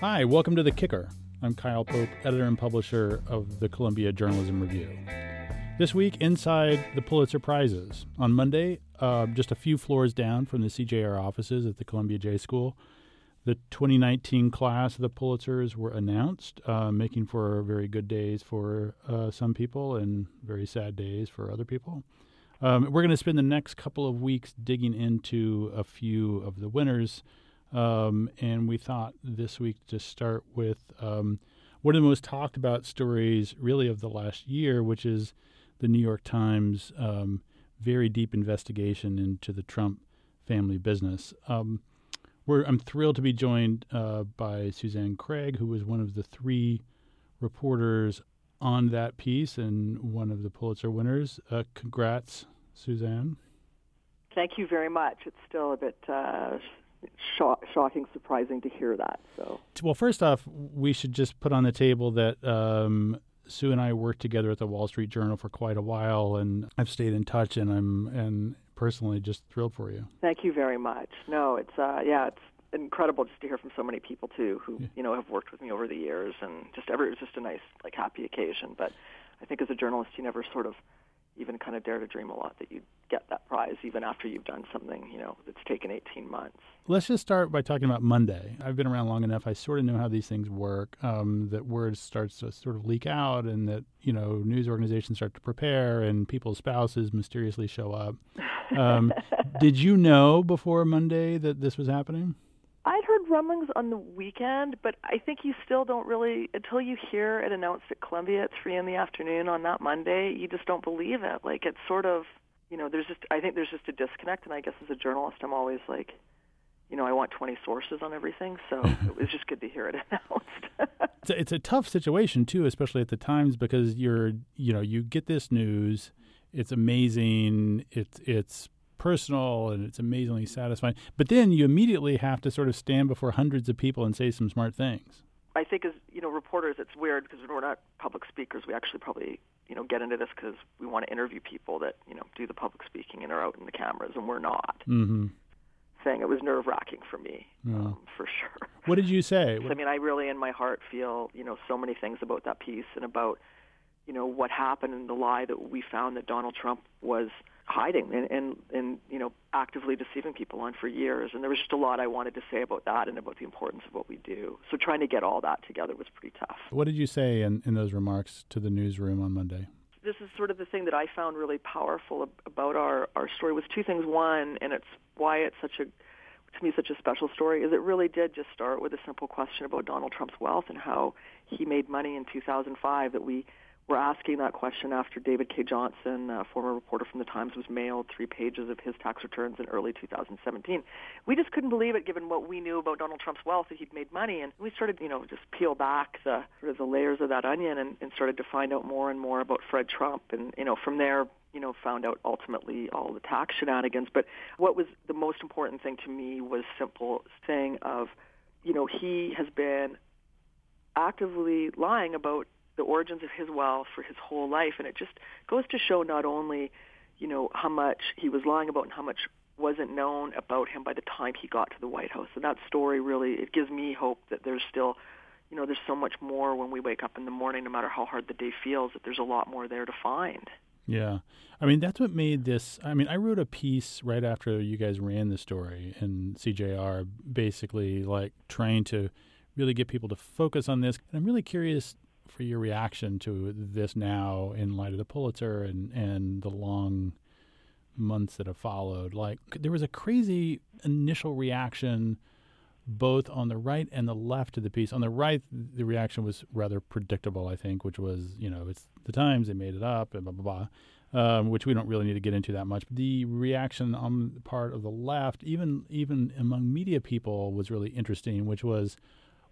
[0.00, 1.08] Hi, welcome to The Kicker.
[1.40, 4.90] I'm Kyle Pope, editor and publisher of the Columbia Journalism Review.
[5.78, 8.04] This week, inside the Pulitzer Prizes.
[8.18, 12.18] On Monday, uh, just a few floors down from the CJR offices at the Columbia
[12.18, 12.76] J School,
[13.46, 18.96] the 2019 class of the Pulitzers were announced, uh, making for very good days for
[19.08, 22.04] uh, some people and very sad days for other people.
[22.60, 26.60] Um, we're going to spend the next couple of weeks digging into a few of
[26.60, 27.22] the winners.
[27.72, 31.40] Um, and we thought this week to start with um,
[31.82, 35.32] one of the most talked about stories, really, of the last year, which is
[35.78, 37.42] the New York Times um,
[37.80, 40.00] very deep investigation into the Trump
[40.46, 41.34] family business.
[41.48, 41.80] Um,
[42.48, 46.82] I'm thrilled to be joined uh, by Susanne Craig, who was one of the three
[47.40, 48.22] reporters
[48.60, 51.40] on that piece and one of the Pulitzer winners.
[51.50, 53.36] Uh, congrats, Susanne.
[54.34, 55.18] Thank you very much.
[55.26, 56.58] It's still a bit uh,
[57.38, 59.20] shocking, surprising to hear that.
[59.36, 63.80] So, well, first off, we should just put on the table that um, Sue and
[63.80, 67.12] I worked together at the Wall Street Journal for quite a while, and I've stayed
[67.12, 70.06] in touch, and I'm and personally just thrilled for you.
[70.20, 71.10] Thank you very much.
[71.28, 72.38] No, it's uh, yeah, it's
[72.72, 74.86] incredible just to hear from so many people too who yeah.
[74.96, 77.36] you know have worked with me over the years, and just ever it was just
[77.36, 78.74] a nice like happy occasion.
[78.76, 78.92] But
[79.42, 80.74] I think as a journalist, you never sort of
[81.38, 84.26] even kind of dare to dream a lot that you'd get that prize even after
[84.26, 86.58] you've done something, you know, that's taken 18 months.
[86.88, 88.56] Let's just start by talking about Monday.
[88.64, 89.46] I've been around long enough.
[89.46, 90.96] I sort of know how these things work.
[91.02, 95.18] Um, that word starts to sort of leak out, and that you know news organizations
[95.18, 98.14] start to prepare, and people's spouses mysteriously show up.
[98.76, 99.12] Um,
[99.60, 102.36] did you know before Monday that this was happening?
[103.26, 107.40] Heard rumblings on the weekend, but I think you still don't really until you hear
[107.40, 110.34] it announced at Columbia at three in the afternoon on that Monday.
[110.36, 111.40] You just don't believe it.
[111.44, 112.24] Like it's sort of,
[112.70, 114.96] you know, there's just I think there's just a disconnect, and I guess as a
[114.96, 116.12] journalist, I'm always like,
[116.90, 119.88] you know, I want 20 sources on everything, so it was just good to hear
[119.88, 120.90] it announced.
[121.22, 124.80] it's, a, it's a tough situation too, especially at the times because you're, you know,
[124.80, 126.12] you get this news,
[126.52, 130.94] it's amazing, it's it's personal and it's amazingly satisfying.
[131.16, 134.30] But then you immediately have to sort of stand before hundreds of people and say
[134.30, 135.22] some smart things.
[135.56, 138.64] I think as you know, reporters, it's weird because we're not public speakers.
[138.68, 141.96] We actually probably you know get into this because we want to interview people that
[142.06, 144.82] you know do the public speaking and are out in the cameras, and we're not.
[144.86, 145.28] Mm-hmm.
[146.04, 147.74] Saying it was nerve wracking for me, yeah.
[147.74, 148.68] um, for sure.
[148.84, 149.58] What did you say?
[149.70, 152.60] I mean, I really, in my heart, feel you know so many things about that
[152.60, 153.38] piece and about
[154.06, 157.30] you know what happened and the lie that we found that Donald Trump was
[157.66, 161.32] hiding and, and and you know actively deceiving people on for years.
[161.34, 163.44] And there was just a lot I wanted to say about that and about the
[163.44, 164.58] importance of what we do.
[164.70, 166.56] So trying to get all that together was pretty tough.
[166.70, 169.68] What did you say in, in those remarks to the newsroom on Monday?
[170.04, 173.52] This is sort of the thing that I found really powerful about our our story
[173.52, 174.06] was two things.
[174.06, 177.80] One and it's why it's such a to me such a special story is it
[177.80, 181.14] really did just start with a simple question about Donald Trump's wealth and how
[181.46, 183.44] he made money in 2005 that we
[183.88, 187.66] we're asking that question after David Cay Johnston, a former reporter from the Times, was
[187.70, 190.82] mailed three pages of his tax returns in early 2017.
[191.24, 193.92] We just couldn't believe it, given what we knew about Donald Trump's wealth, that he'd
[193.92, 194.40] made money.
[194.40, 197.44] And we started, you know, just peel back the sort of the layers of that
[197.44, 200.22] onion and, and started to find out more and more about Fred Trump.
[200.30, 204.08] And you know, from there, you know, found out ultimately all the tax shenanigans.
[204.12, 204.24] But
[204.58, 208.08] what was the most important thing to me was simple thing of,
[208.64, 209.96] you know, he has been
[210.96, 215.12] actively lying about the origins of his wealth for his whole life, and it just
[215.48, 216.70] goes to show not only,
[217.18, 219.28] you know, how much he was lying about and how much
[219.58, 222.28] wasn't known about him by the time he got to the White House.
[222.34, 224.96] And that story really it gives me hope that there's still,
[225.50, 227.88] you know, there's so much more when we wake up in the morning, no matter
[227.88, 230.50] how hard the day feels, that there's a lot more there to find.
[230.86, 231.18] Yeah.
[231.60, 232.78] I mean, that's what made this.
[232.84, 237.06] I mean, I wrote a piece right after you guys ran the story in CJR,
[237.32, 239.08] basically like trying to
[239.56, 240.98] really get people to focus on this.
[241.10, 241.96] And I'm really curious
[242.36, 247.12] for your reaction to this now in light of the Pulitzer and, and the long
[247.96, 249.14] months that have followed.
[249.14, 252.18] Like, there was a crazy initial reaction
[252.86, 254.92] both on the right and the left of the piece.
[254.92, 258.86] On the right, the reaction was rather predictable, I think, which was, you know, it's
[259.04, 260.68] the Times, they made it up, and blah, blah,
[261.12, 262.86] blah, um, which we don't really need to get into that much.
[262.86, 267.70] But the reaction on the part of the left, even even among media people, was
[267.70, 268.96] really interesting, which was,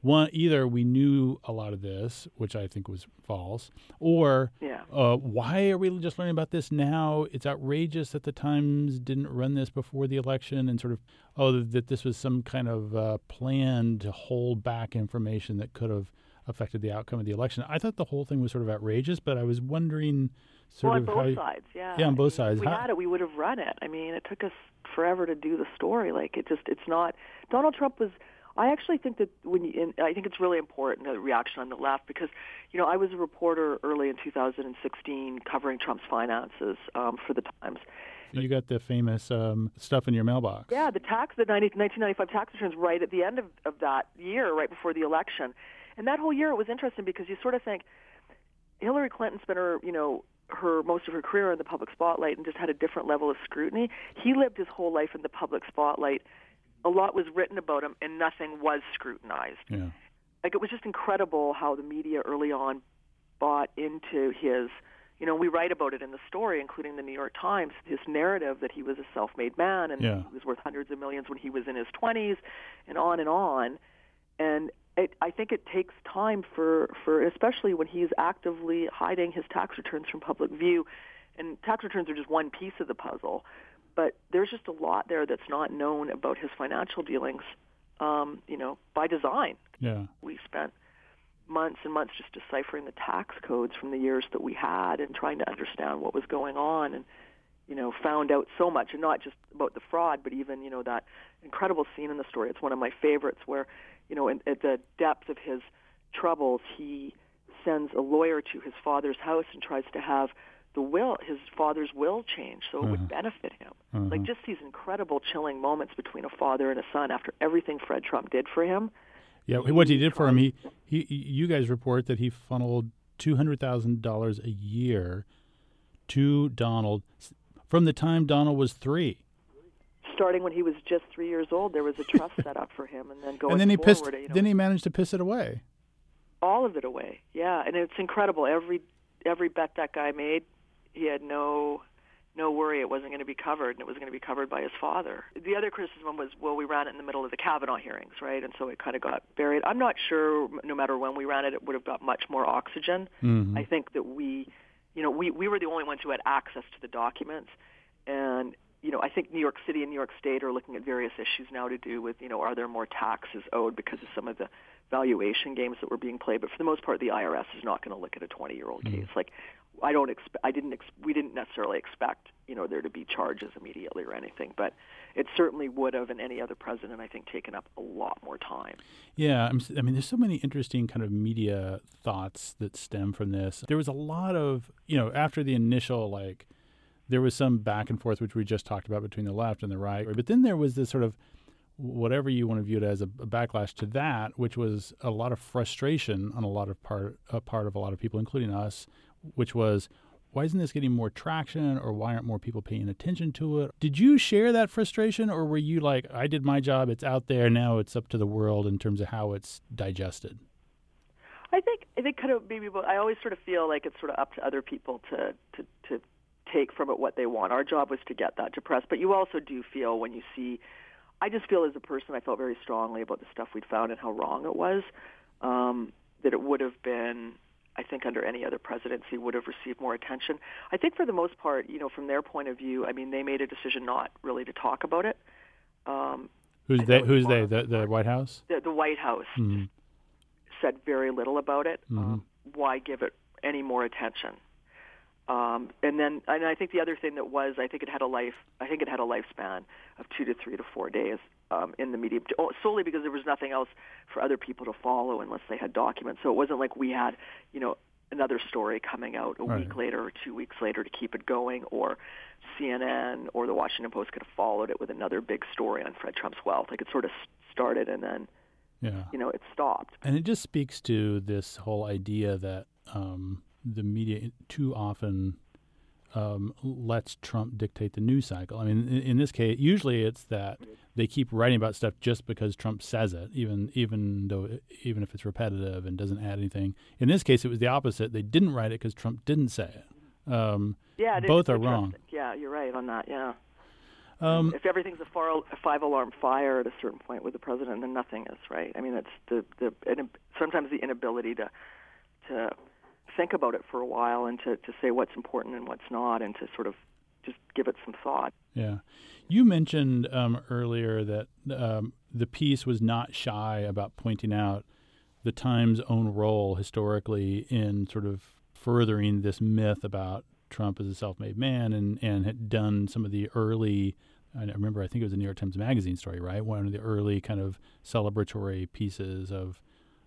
[0.05, 4.83] one either we knew a lot of this, which I think was false, or yeah.
[4.93, 7.27] uh, why are we just learning about this now?
[7.33, 11.01] It's outrageous that the Times didn't run this before the election, and sort of
[11.37, 15.91] oh that this was some kind of uh, plan to hold back information that could
[15.91, 16.11] have
[16.47, 17.65] affected the outcome of the election.
[17.67, 20.31] I thought the whole thing was sort of outrageous, but I was wondering
[20.69, 22.61] sort well, of on both sides, yeah, yeah, on both I sides.
[22.61, 23.79] mean, If we how, had it, we would have run it.
[23.81, 24.53] I mean, it took us
[24.95, 26.13] forever to do the story.
[26.13, 27.15] Like it just, it's not.
[27.51, 28.11] Donald Trump was
[28.57, 31.69] I actually think that when you, and I think it's really important the reaction on
[31.71, 32.29] the left because,
[32.71, 37.43] you know, I was a reporter early in 2016 covering Trump's finances um, for the
[37.63, 37.79] Times.
[38.33, 40.67] You got the famous um, stuff in your mailbox.
[40.71, 44.09] Yeah, the tax, the 90, 1995 tax returns, right at the end of, of that
[44.19, 45.55] year, right before the election,
[45.97, 47.83] and that whole year it was interesting because you sort of think
[48.81, 52.37] Hillary Clinton spent her, you know, her most of her career in the public spotlight
[52.37, 53.89] and just had a different level of scrutiny.
[54.21, 56.23] He lived his whole life in the public spotlight
[56.85, 59.59] a lot was written about him and nothing was scrutinized.
[59.69, 59.91] Yeah.
[60.43, 62.83] Like it was just incredible how the media early on
[63.39, 64.69] bought into his
[65.21, 68.01] you know, we write about it in the story, including the New York Times, his
[68.09, 70.23] narrative that he was a self-made man and yeah.
[70.29, 72.37] he was worth hundreds of millions when he was in his 20s,
[72.89, 73.79] and on and on.
[74.39, 79.45] And it, I think it takes time for, for, especially when he's actively hiding his
[79.53, 80.85] tax returns from public view,
[81.39, 83.45] and tax returns are just one piece of the puzzle
[83.95, 87.43] but there's just a lot there that's not known about his financial dealings,
[88.01, 89.57] um, you know, by design.
[89.81, 90.05] Yeah.
[90.23, 90.73] We spent
[91.47, 95.15] months and months just deciphering the tax codes from the years that we had and
[95.15, 97.05] trying to understand what was going on and
[97.69, 100.71] you know found out so much and not just about the fraud but even you
[100.71, 101.05] know that
[101.43, 103.67] incredible scene in the story it's one of my favorites where
[104.09, 105.61] you know in, at the depth of his
[106.15, 107.15] troubles he
[107.65, 110.31] sends a lawyer to his father's house and tries to have
[110.75, 112.91] the will, his father's will change, so it uh-huh.
[112.91, 113.73] would benefit him.
[113.95, 114.05] Uh-huh.
[114.11, 118.03] Like just these incredible, chilling moments between a father and a son after everything Fred
[118.03, 118.91] Trump did for him.
[119.47, 120.55] Yeah, what he did for him, he,
[120.87, 125.27] he, you guys report that he funneled two hundred thousand dollars a year
[126.09, 127.03] to Donald
[127.69, 129.19] from the time Donald was three.
[130.15, 132.87] Starting when he was just three years old, there was a trust set up for
[132.87, 134.05] him, and then going and then he forward, pissed.
[134.07, 135.63] You know, then he managed to piss it away.
[136.41, 138.47] All of it away, yeah, and it's incredible.
[138.47, 138.81] Every
[139.27, 140.45] every bet that guy made
[140.95, 141.83] he had no
[142.37, 144.51] no worry it wasn't going to be covered and it was going to be covered
[144.51, 145.25] by his father.
[145.41, 148.15] The other criticism was, well, we ran it in the middle of the Kavanaugh hearings,
[148.21, 148.43] right?
[148.43, 149.63] And so it kind of got buried.
[149.65, 152.45] I'm not sure, no matter when we ran it, it would have got much more
[152.45, 153.09] oxygen.
[153.23, 153.57] Mm-hmm.
[153.57, 154.49] I think that we,
[154.95, 157.51] you know, we, we were the only ones who had access to the documents.
[158.07, 160.85] And, you know, I think New York City and New York State are looking at
[160.85, 164.09] various issues now to do with, you know, are there more taxes owed because of
[164.13, 164.49] some of the
[164.91, 166.41] valuation games that were being played.
[166.41, 168.85] But for the most part, the IRS is not going to look at a 20-year-old
[168.85, 169.01] mm-hmm.
[169.01, 169.09] case.
[169.17, 169.31] Like
[169.83, 170.37] I don't expect.
[170.45, 170.73] I didn't.
[170.73, 174.75] Ex- we didn't necessarily expect, you know, there to be charges immediately or anything, but
[175.15, 178.39] it certainly would have, and any other president, I think, taken up a lot more
[178.39, 178.77] time.
[179.17, 183.33] Yeah, I'm, I mean, there's so many interesting kind of media thoughts that stem from
[183.33, 183.65] this.
[183.69, 186.47] There was a lot of, you know, after the initial like,
[187.09, 189.71] there was some back and forth which we just talked about between the left and
[189.71, 191.17] the right, but then there was this sort of
[191.77, 195.33] whatever you want to view it as a, backlash to that, which was a lot
[195.33, 198.53] of frustration on a lot of part a part of a lot of people, including
[198.53, 198.87] us,
[199.35, 199.89] which was
[200.35, 203.71] why isn't this getting more traction or why aren't more people paying attention to it?
[203.79, 207.29] Did you share that frustration or were you like, I did my job, it's out
[207.29, 210.41] there, now it's up to the world in terms of how it's digested?
[211.53, 214.11] I think I think kind of maybe I always sort of feel like it's sort
[214.11, 216.01] of up to other people to, to, to
[216.53, 217.53] take from it what they want.
[217.53, 220.23] Our job was to get that to press, but you also do feel when you
[220.35, 220.59] see
[221.23, 223.93] I just feel as a person I felt very strongly about the stuff we'd found
[223.93, 224.83] and how wrong it was.
[225.43, 225.93] Um,
[226.25, 227.35] that it would have been
[227.77, 230.39] I think under any other presidency would have received more attention.
[230.73, 233.11] I think for the most part, you know, from their point of view, I mean,
[233.11, 235.17] they made a decision not really to talk about it.
[235.87, 236.31] Um,
[236.69, 237.03] who's they?
[237.03, 237.47] Who's they?
[237.47, 238.43] The, the White House.
[238.49, 239.65] The, the White House mm-hmm.
[240.61, 241.81] said very little about it.
[241.91, 241.99] Mm-hmm.
[241.99, 243.13] Um, why give it
[243.43, 244.31] any more attention?
[245.27, 248.03] Um, and then, and I think the other thing that was, I think it had
[248.03, 248.35] a life.
[248.61, 249.65] I think it had a lifespan
[249.99, 251.19] of two to three to four days
[251.63, 253.69] um, in the media, oh, solely because there was nothing else
[254.13, 256.21] for other people to follow unless they had documents.
[256.23, 257.17] So it wasn't like we had,
[257.53, 257.77] you know,
[258.13, 259.61] another story coming out a right.
[259.61, 261.99] week later or two weeks later to keep it going, or
[262.59, 266.15] CNN or the Washington Post could have followed it with another big story on Fred
[266.15, 266.67] Trump's wealth.
[266.71, 267.11] Like it sort of
[267.51, 268.29] started and then,
[268.81, 269.05] yeah.
[269.13, 269.95] you know, it stopped.
[270.03, 275.37] And it just speaks to this whole idea that um, the media too often
[276.15, 278.59] um, lets Trump dictate the news cycle.
[278.59, 280.61] I mean, in, in, this case, usually it's that
[280.95, 284.49] they keep writing about stuff just because Trump says it, even even though
[284.85, 286.75] even if it's repetitive and doesn't add anything.
[287.01, 288.13] In this case, it was the opposite.
[288.13, 290.33] They didn't write it because Trump didn't say it.
[290.33, 291.95] Um, yeah, both are wrong.
[292.11, 293.07] Yeah, you're right on that.
[293.09, 293.33] Yeah.
[294.21, 297.81] Um, if everything's a, far, a five-alarm fire at a certain point with the president,
[297.81, 298.73] then nothing is right.
[298.77, 301.51] I mean, it's the the sometimes the inability to
[302.29, 302.51] to
[303.17, 306.23] think about it for a while and to, to say what's important and what's not
[306.23, 306.75] and to sort of
[307.25, 308.33] just give it some thought.
[308.55, 308.79] Yeah.
[309.29, 314.65] You mentioned um, earlier that um, the piece was not shy about pointing out
[315.23, 320.95] the Times' own role historically in sort of furthering this myth about Trump as a
[320.95, 323.97] self made man and, and had done some of the early
[324.37, 326.45] I remember I think it was a New York Times Magazine story, right?
[326.45, 329.61] One of the early kind of celebratory pieces of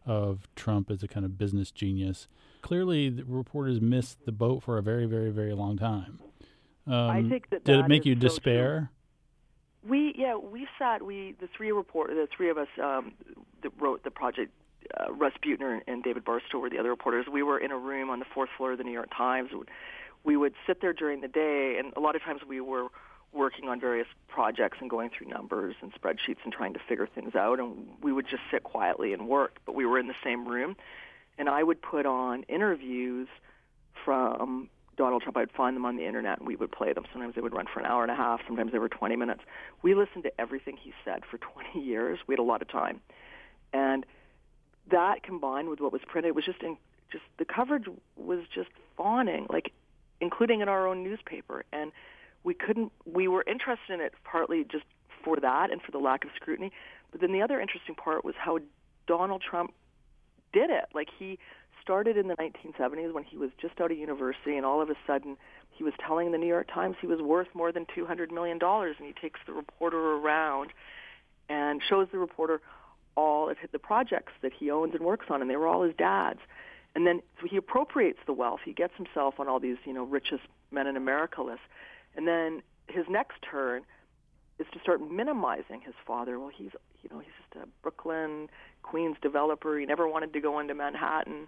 [0.08, 2.28] of Trump as a kind of business genius.
[2.62, 6.20] Clearly, the reporters missed the boat for a very, very, very long time.
[6.88, 8.90] Um, I think that did that it make you so despair?
[9.84, 9.92] True.
[9.92, 13.14] We yeah we sat we the three report the three of us um,
[13.62, 14.52] that wrote the project
[15.00, 17.26] uh, Russ Buettner and David Barstow were the other reporters.
[17.32, 19.50] We were in a room on the fourth floor of the New York Times.
[20.24, 22.88] We would sit there during the day, and a lot of times we were
[23.34, 27.36] working on various projects and going through numbers and spreadsheets and trying to figure things
[27.36, 27.60] out.
[27.60, 30.76] And we would just sit quietly and work, but we were in the same room.
[31.38, 33.28] And I would put on interviews
[34.04, 35.38] from Donald Trump.
[35.38, 37.06] I'd find them on the internet and we would play them.
[37.12, 38.42] Sometimes they would run for an hour and a half.
[38.48, 39.42] Sometimes they were 20 minutes.
[39.84, 42.20] We listened to everything he said for 20 years.
[42.28, 43.02] We had a lot of time.
[43.74, 44.06] And
[44.90, 46.78] that combined with what was printed was just in,
[47.12, 49.72] just the coverage was just fawning, like
[50.20, 51.64] including in our own newspaper.
[51.72, 51.92] And
[52.48, 54.86] we couldn't we were interested in it partly just
[55.24, 56.72] for that and for the lack of scrutiny
[57.12, 58.58] but then the other interesting part was how
[59.08, 59.74] Donald Trump
[60.54, 60.86] did it.
[60.94, 61.40] Like he
[61.82, 64.96] started in the 1970s when he was just out of university and all of a
[65.06, 65.38] sudden
[65.72, 68.96] he was telling the New York Times he was worth more than 200 million dollars
[69.00, 70.72] and he takes the reporter around
[71.50, 72.62] and shows the reporter
[73.16, 75.96] all of the projects that he owns and works on and they were all his
[75.98, 76.40] dad's.
[76.94, 78.60] And then so he appropriates the wealth.
[78.66, 81.66] He gets himself on all these you know richest men in America lists
[82.18, 83.84] and then his next turn
[84.60, 86.40] is to start minimizing his father.
[86.40, 86.72] Well, he's
[87.04, 88.50] you know he's just a Brooklyn
[88.82, 89.78] Queens developer.
[89.78, 91.48] He never wanted to go into Manhattan.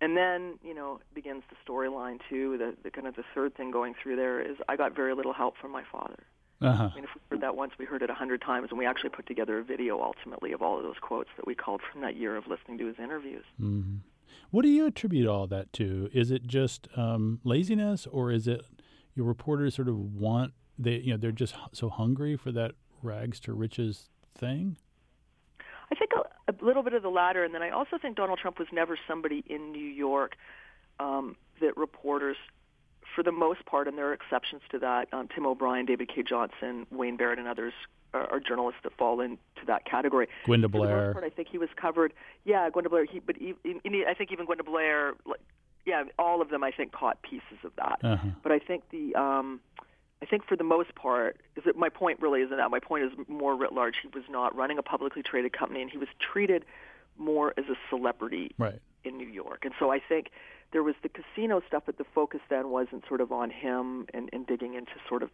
[0.00, 2.56] And then you know begins the storyline too.
[2.56, 5.34] The, the kind of the third thing going through there is I got very little
[5.34, 6.24] help from my father.
[6.62, 6.88] Uh-huh.
[6.92, 8.86] I mean, if we heard that once, we heard it a hundred times, and we
[8.86, 12.02] actually put together a video ultimately of all of those quotes that we called from
[12.02, 13.44] that year of listening to his interviews.
[13.60, 13.96] Mm-hmm.
[14.50, 16.10] What do you attribute all that to?
[16.12, 18.62] Is it just um, laziness, or is it
[19.14, 23.40] your reporters sort of want they you know they're just so hungry for that rags
[23.40, 24.76] to riches thing?
[25.92, 28.38] I think a, a little bit of the latter, and then I also think Donald
[28.38, 30.36] Trump was never somebody in New York
[31.00, 32.36] um, that reporters,
[33.14, 35.08] for the most part, and there are exceptions to that.
[35.12, 37.72] Um, Tim O'Brien, David Cay Johnston, Wayne Barrett, and others
[38.14, 40.28] are, are journalists that fall into that category.
[40.44, 41.12] Gwenda Blair.
[41.12, 42.12] Part, I think he was covered.
[42.44, 43.04] Yeah, Gwenda Blair.
[43.04, 45.40] He, but I think even Gwenda Blair, like,
[45.86, 47.98] yeah, all of them I think caught pieces of that.
[48.02, 48.28] Uh-huh.
[48.42, 49.60] But I think the um,
[50.22, 52.70] I think for the most part, is that my point really isn't that.
[52.70, 53.94] My point is more writ large.
[54.02, 56.64] He was not running a publicly traded company, and he was treated
[57.16, 58.80] more as a celebrity right.
[59.04, 59.64] in New York.
[59.64, 60.30] And so I think
[60.72, 64.28] there was the casino stuff, but the focus then wasn't sort of on him and,
[64.32, 65.30] and digging into sort of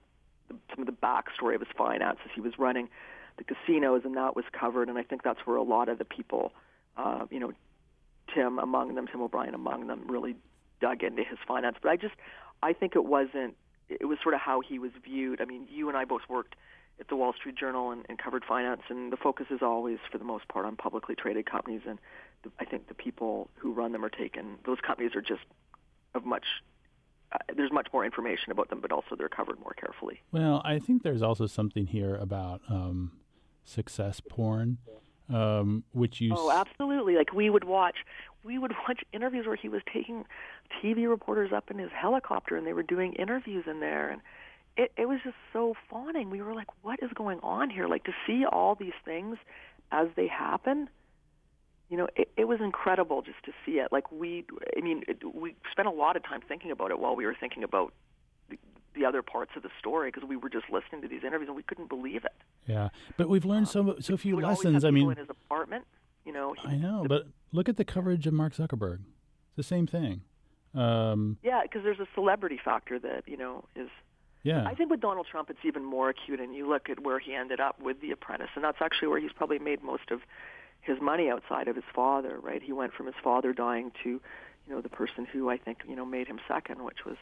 [0.49, 2.31] the, some of the backstory of his finances.
[2.35, 2.89] He was running
[3.39, 4.89] the casinos, and that was covered.
[4.89, 6.53] And I think that's where a lot of the people,
[6.97, 7.53] uh, you know,
[8.37, 10.37] Tim among them, Tim O'Brien among them, really
[10.81, 11.77] dug into his finance.
[11.83, 12.15] But I just,
[12.63, 13.57] I think it wasn't.
[13.89, 15.41] It was sort of how he was viewed.
[15.41, 16.57] I mean, you and I both worked
[16.99, 20.19] at the Wall Street Journal and, and covered finance, and the focus is always, for
[20.19, 21.83] the most part, on publicly traded companies.
[21.89, 21.99] And
[22.43, 24.59] the, I think the people who run them are taken.
[24.65, 25.43] Those companies are just
[26.15, 26.45] of much
[27.33, 30.21] uh, there's much more information about them, but also they're covered more carefully.
[30.31, 33.13] Well, I think there's also something here about um,
[33.65, 34.79] success porn,
[35.29, 36.35] um, which you.
[36.37, 37.17] Oh, absolutely!
[37.17, 37.97] Like we would watch,
[38.45, 40.25] we would watch interviews where he was taking
[40.83, 44.21] TV reporters up in his helicopter, and they were doing interviews in there, and
[44.77, 46.31] it, it was just so fawning.
[46.31, 49.39] We were like, "What is going on here?" Like to see all these things
[49.93, 50.89] as they happen
[51.89, 53.93] you know, it, it was incredible just to see it.
[53.93, 54.45] Like we,
[54.77, 57.37] I mean, it, we spent a lot of time thinking about it while we were
[57.39, 57.93] thinking about
[58.97, 61.49] the, the other parts of the story because we were just listening to these interviews
[61.49, 62.35] and we couldn't believe it.
[62.67, 64.85] Yeah, but we've learned so so few lessons.
[64.85, 65.85] I mean, in his apartment,
[66.25, 66.55] you know.
[66.61, 69.01] He, I know, the, but look at the coverage of Mark Zuckerberg.
[69.49, 70.23] It's the same thing.
[70.75, 73.89] Um, yeah, because there's a celebrity factor that you know is.
[74.43, 74.65] Yeah.
[74.65, 77.35] I think with Donald Trump, it's even more acute, and you look at where he
[77.35, 80.21] ended up with The Apprentice, and that's actually where he's probably made most of
[80.83, 82.63] his money outside of his father, right?
[82.63, 84.21] He went from his father dying to, you
[84.73, 87.17] know, the person who I think, you know, made him second, which was,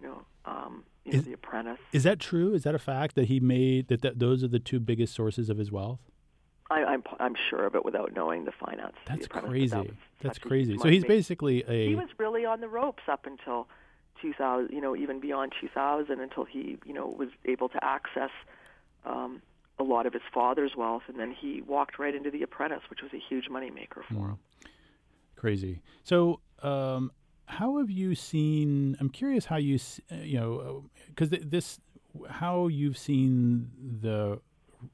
[0.00, 1.78] you know, um, you know, Is- The Apprentice.
[1.92, 2.54] is that true?
[2.54, 5.48] Is that a fact that he made that, that those are the two biggest sources
[5.50, 6.00] of his wealth?
[6.70, 8.94] I, I'm I'm sure of it without knowing the finance.
[8.96, 9.68] of The That's crazy.
[9.68, 10.78] that was That's crazy.
[10.78, 13.68] So he's basically a he was really on the ropes up until
[14.22, 18.30] 2000, you know, even beyond 2000 until he, you know, was able to access
[19.04, 19.42] um,
[19.78, 23.02] a lot of his father's wealth, and then he walked right into The Apprentice, which
[23.02, 24.38] was a huge moneymaker for him.
[25.36, 25.82] crazy.
[26.02, 27.12] So, um,
[27.46, 28.96] how have you seen?
[29.00, 29.78] I'm curious how you,
[30.10, 31.80] uh, you know, because th- this,
[32.28, 33.70] how you've seen
[34.00, 34.40] the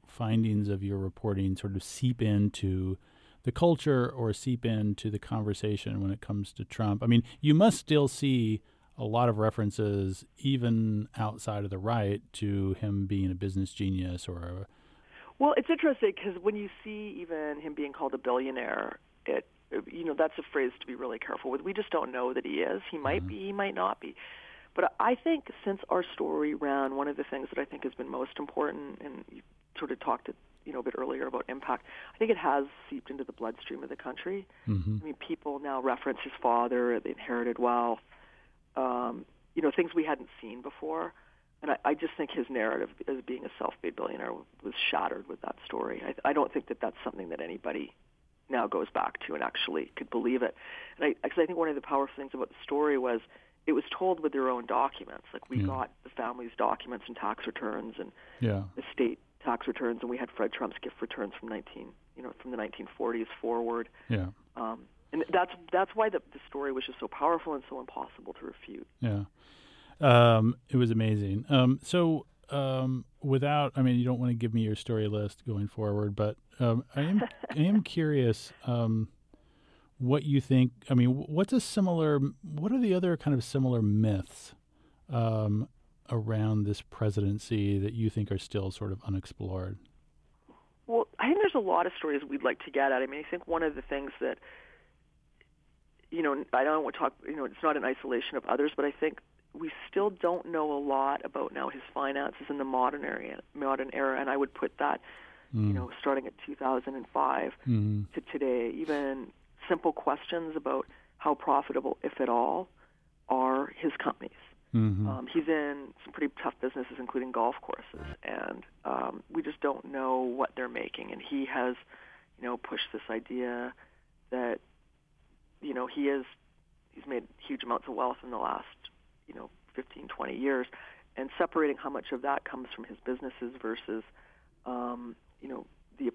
[0.07, 2.97] findings of your reporting sort of seep into
[3.43, 7.01] the culture or seep into the conversation when it comes to Trump.
[7.03, 8.61] I mean, you must still see
[8.97, 14.27] a lot of references, even outside of the right, to him being a business genius
[14.27, 14.67] or a
[15.41, 19.47] well, it's interesting because when you see even him being called a billionaire, it
[19.91, 21.61] you know that's a phrase to be really careful with.
[21.61, 22.81] We just don't know that he is.
[22.89, 23.27] He might mm-hmm.
[23.27, 23.45] be.
[23.45, 24.15] He might not be.
[24.73, 27.93] But I think since our story ran, one of the things that I think has
[27.93, 29.41] been most important, and you
[29.77, 30.33] sort of talked to,
[30.65, 31.85] you know a bit earlier about impact.
[32.13, 34.47] I think it has seeped into the bloodstream of the country.
[34.67, 34.97] Mm-hmm.
[35.01, 37.99] I mean, people now reference his father, the inherited wealth,
[38.75, 39.25] um,
[39.55, 41.13] you know, things we hadn't seen before.
[41.61, 45.41] And I, I just think his narrative as being a self-made billionaire was shattered with
[45.41, 46.01] that story.
[46.05, 47.93] I, I don't think that that's something that anybody
[48.51, 50.55] now goes back to and actually could believe it.
[50.97, 53.21] And I, cause I think one of the powerful things about the story was
[53.67, 55.25] it was told with their own documents.
[55.33, 55.65] Like we yeah.
[55.65, 58.63] got the family's documents and tax returns and yeah.
[58.77, 62.51] estate tax returns, and we had Fred Trump's gift returns from 19, you know, from
[62.51, 63.89] the 1940s forward.
[64.09, 64.27] Yeah.
[64.55, 64.81] Um,
[65.13, 68.45] and that's that's why the, the story was just so powerful and so impossible to
[68.45, 68.87] refute.
[69.01, 69.23] Yeah.
[69.99, 71.45] Um, it was amazing.
[71.49, 75.43] Um, so, um, without, I mean, you don't want to give me your story list
[75.47, 79.07] going forward, but um, I am I am curious um,
[79.97, 80.71] what you think.
[80.89, 82.19] I mean, what's a similar?
[82.43, 84.53] What are the other kind of similar myths
[85.09, 85.67] um,
[86.09, 89.77] around this presidency that you think are still sort of unexplored?
[90.87, 93.01] Well, I think there's a lot of stories we'd like to get at.
[93.01, 94.37] I mean, I think one of the things that
[96.11, 97.13] you know, I don't want to talk.
[97.25, 99.19] You know, it's not an isolation of others, but I think
[99.53, 103.89] we still don't know a lot about now his finances in the modern era, modern
[103.93, 105.01] era, and I would put that,
[105.55, 105.67] mm.
[105.67, 108.01] you know, starting at 2005 mm-hmm.
[108.13, 109.27] to today, even
[109.67, 112.67] simple questions about how profitable, if at all,
[113.29, 114.31] are his companies.
[114.73, 115.07] Mm-hmm.
[115.07, 119.83] Um, he's in some pretty tough businesses, including golf courses, and um, we just don't
[119.85, 121.11] know what they're making.
[121.11, 121.75] And he has,
[122.39, 123.73] you know, pushed this idea
[124.29, 124.59] that,
[125.61, 126.25] you know, he is
[126.93, 128.65] he's made huge amounts of wealth in the last
[129.27, 130.67] you know 15, 20 years,
[131.17, 134.03] and separating how much of that comes from his businesses versus
[134.65, 135.65] um, you know
[135.97, 136.11] the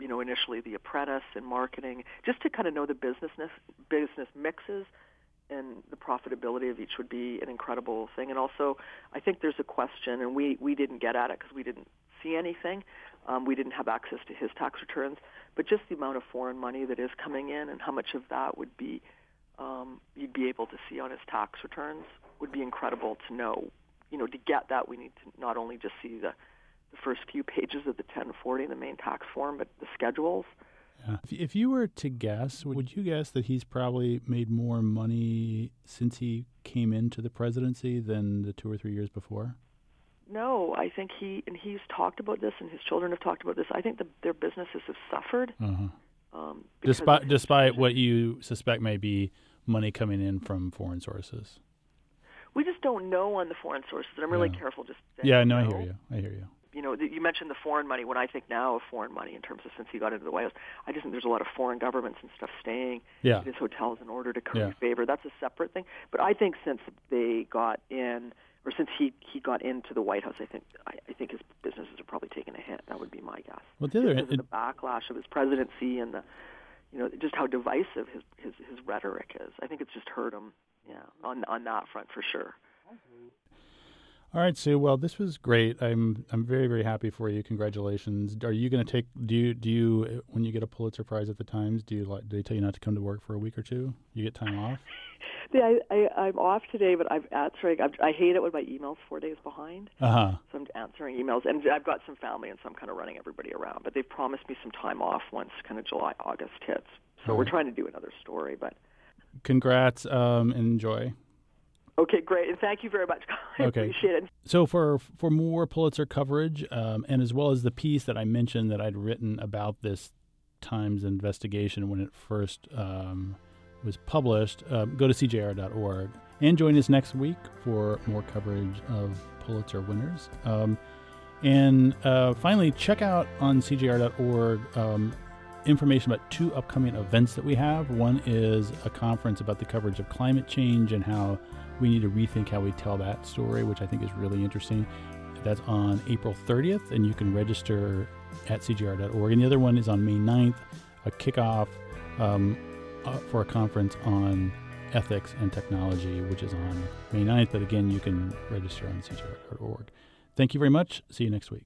[0.00, 3.30] you know initially the apprentice and marketing, just to kind of know the business
[3.88, 4.86] business mixes
[5.50, 8.30] and the profitability of each would be an incredible thing.
[8.30, 8.76] And also,
[9.12, 11.88] I think there's a question, and we we didn't get at it because we didn't
[12.22, 12.84] see anything.
[13.26, 15.18] Um, we didn't have access to his tax returns,
[15.54, 18.22] but just the amount of foreign money that is coming in and how much of
[18.30, 19.02] that would be
[19.60, 22.04] um, you'd be able to see on his tax returns
[22.40, 23.70] would be incredible to know.
[24.10, 26.32] You know, to get that, we need to not only just see the,
[26.90, 30.46] the first few pages of the 1040, the main tax form, but the schedules.
[31.06, 31.16] Yeah.
[31.30, 36.18] If you were to guess, would you guess that he's probably made more money since
[36.18, 39.54] he came into the presidency than the two or three years before?
[40.30, 43.56] No, I think he and he's talked about this, and his children have talked about
[43.56, 43.66] this.
[43.72, 45.52] I think the, their businesses have suffered.
[45.60, 45.88] Uh-huh.
[46.32, 49.32] Um, despite despite what you suspect may be
[49.70, 51.58] money coming in from foreign sources
[52.54, 54.10] we just don't know on the foreign sources.
[54.16, 54.58] And I'm really yeah.
[54.58, 54.98] careful just.
[55.22, 55.94] Yeah, no, I hear you.
[56.10, 56.46] I hear you.
[56.72, 58.04] You know, you mentioned the foreign money.
[58.04, 60.30] When I think now of foreign money in terms of since he got into the
[60.30, 60.52] White House,
[60.86, 63.40] I just think there's a lot of foreign governments and stuff staying yeah.
[63.40, 64.72] in his hotels in order to curry yeah.
[64.78, 65.04] favor.
[65.04, 65.84] That's a separate thing.
[66.12, 66.80] But I think since
[67.10, 68.32] they got in,
[68.64, 71.40] or since he he got into the White House, I think I, I think his
[71.62, 72.82] businesses are probably taking a hit.
[72.86, 73.62] That would be my guess.
[73.80, 76.22] Well, the other it, the backlash of his presidency and the
[76.92, 79.52] you know just how divisive his his his rhetoric is.
[79.62, 80.52] I think it's just hurt him.
[80.88, 82.54] Yeah, on on that front for sure.
[84.32, 84.78] All right, Sue.
[84.78, 85.82] Well, this was great.
[85.82, 87.42] I'm I'm very very happy for you.
[87.42, 88.36] Congratulations.
[88.44, 89.06] Are you going to take?
[89.26, 91.82] Do you do you when you get a Pulitzer Prize at the Times?
[91.82, 92.28] Do you like?
[92.28, 93.92] Do they tell you not to come to work for a week or two?
[94.14, 94.78] You get time off.
[95.52, 97.80] yeah, I, I I'm off today, but I'm answering.
[97.80, 99.90] I'm, I hate it when my emails four days behind.
[100.00, 100.32] Uh huh.
[100.52, 103.18] So I'm answering emails, and I've got some family, and so I'm kind of running
[103.18, 103.80] everybody around.
[103.82, 106.86] But they've promised me some time off once kind of July August hits.
[107.26, 108.74] So we're trying to do another story, but.
[109.42, 110.06] Congrats.
[110.06, 111.12] Um, enjoy.
[112.00, 113.22] Okay, great, and thank you very much.
[113.58, 113.82] I okay.
[113.82, 114.24] appreciate it.
[114.44, 118.24] So for for more Pulitzer coverage, um, and as well as the piece that I
[118.24, 120.10] mentioned that I'd written about this
[120.60, 123.36] Times investigation when it first um,
[123.82, 126.10] was published, uh, go to cjr.org
[126.42, 130.28] and join us next week for more coverage of Pulitzer winners.
[130.44, 130.76] Um,
[131.42, 135.14] and uh, finally, check out on cjr.org um,
[135.64, 137.90] information about two upcoming events that we have.
[137.90, 141.38] One is a conference about the coverage of climate change and how
[141.80, 144.86] we need to rethink how we tell that story, which I think is really interesting.
[145.42, 148.08] That's on April 30th, and you can register
[148.48, 149.32] at cjr.org.
[149.32, 150.56] And the other one is on May 9th,
[151.06, 151.68] a kickoff
[152.18, 152.56] um,
[153.04, 154.52] uh, for a conference on
[154.92, 157.52] ethics and technology, which is on May 9th.
[157.52, 159.90] But again, you can register on cjr.org.
[160.36, 161.02] Thank you very much.
[161.10, 161.64] See you next week.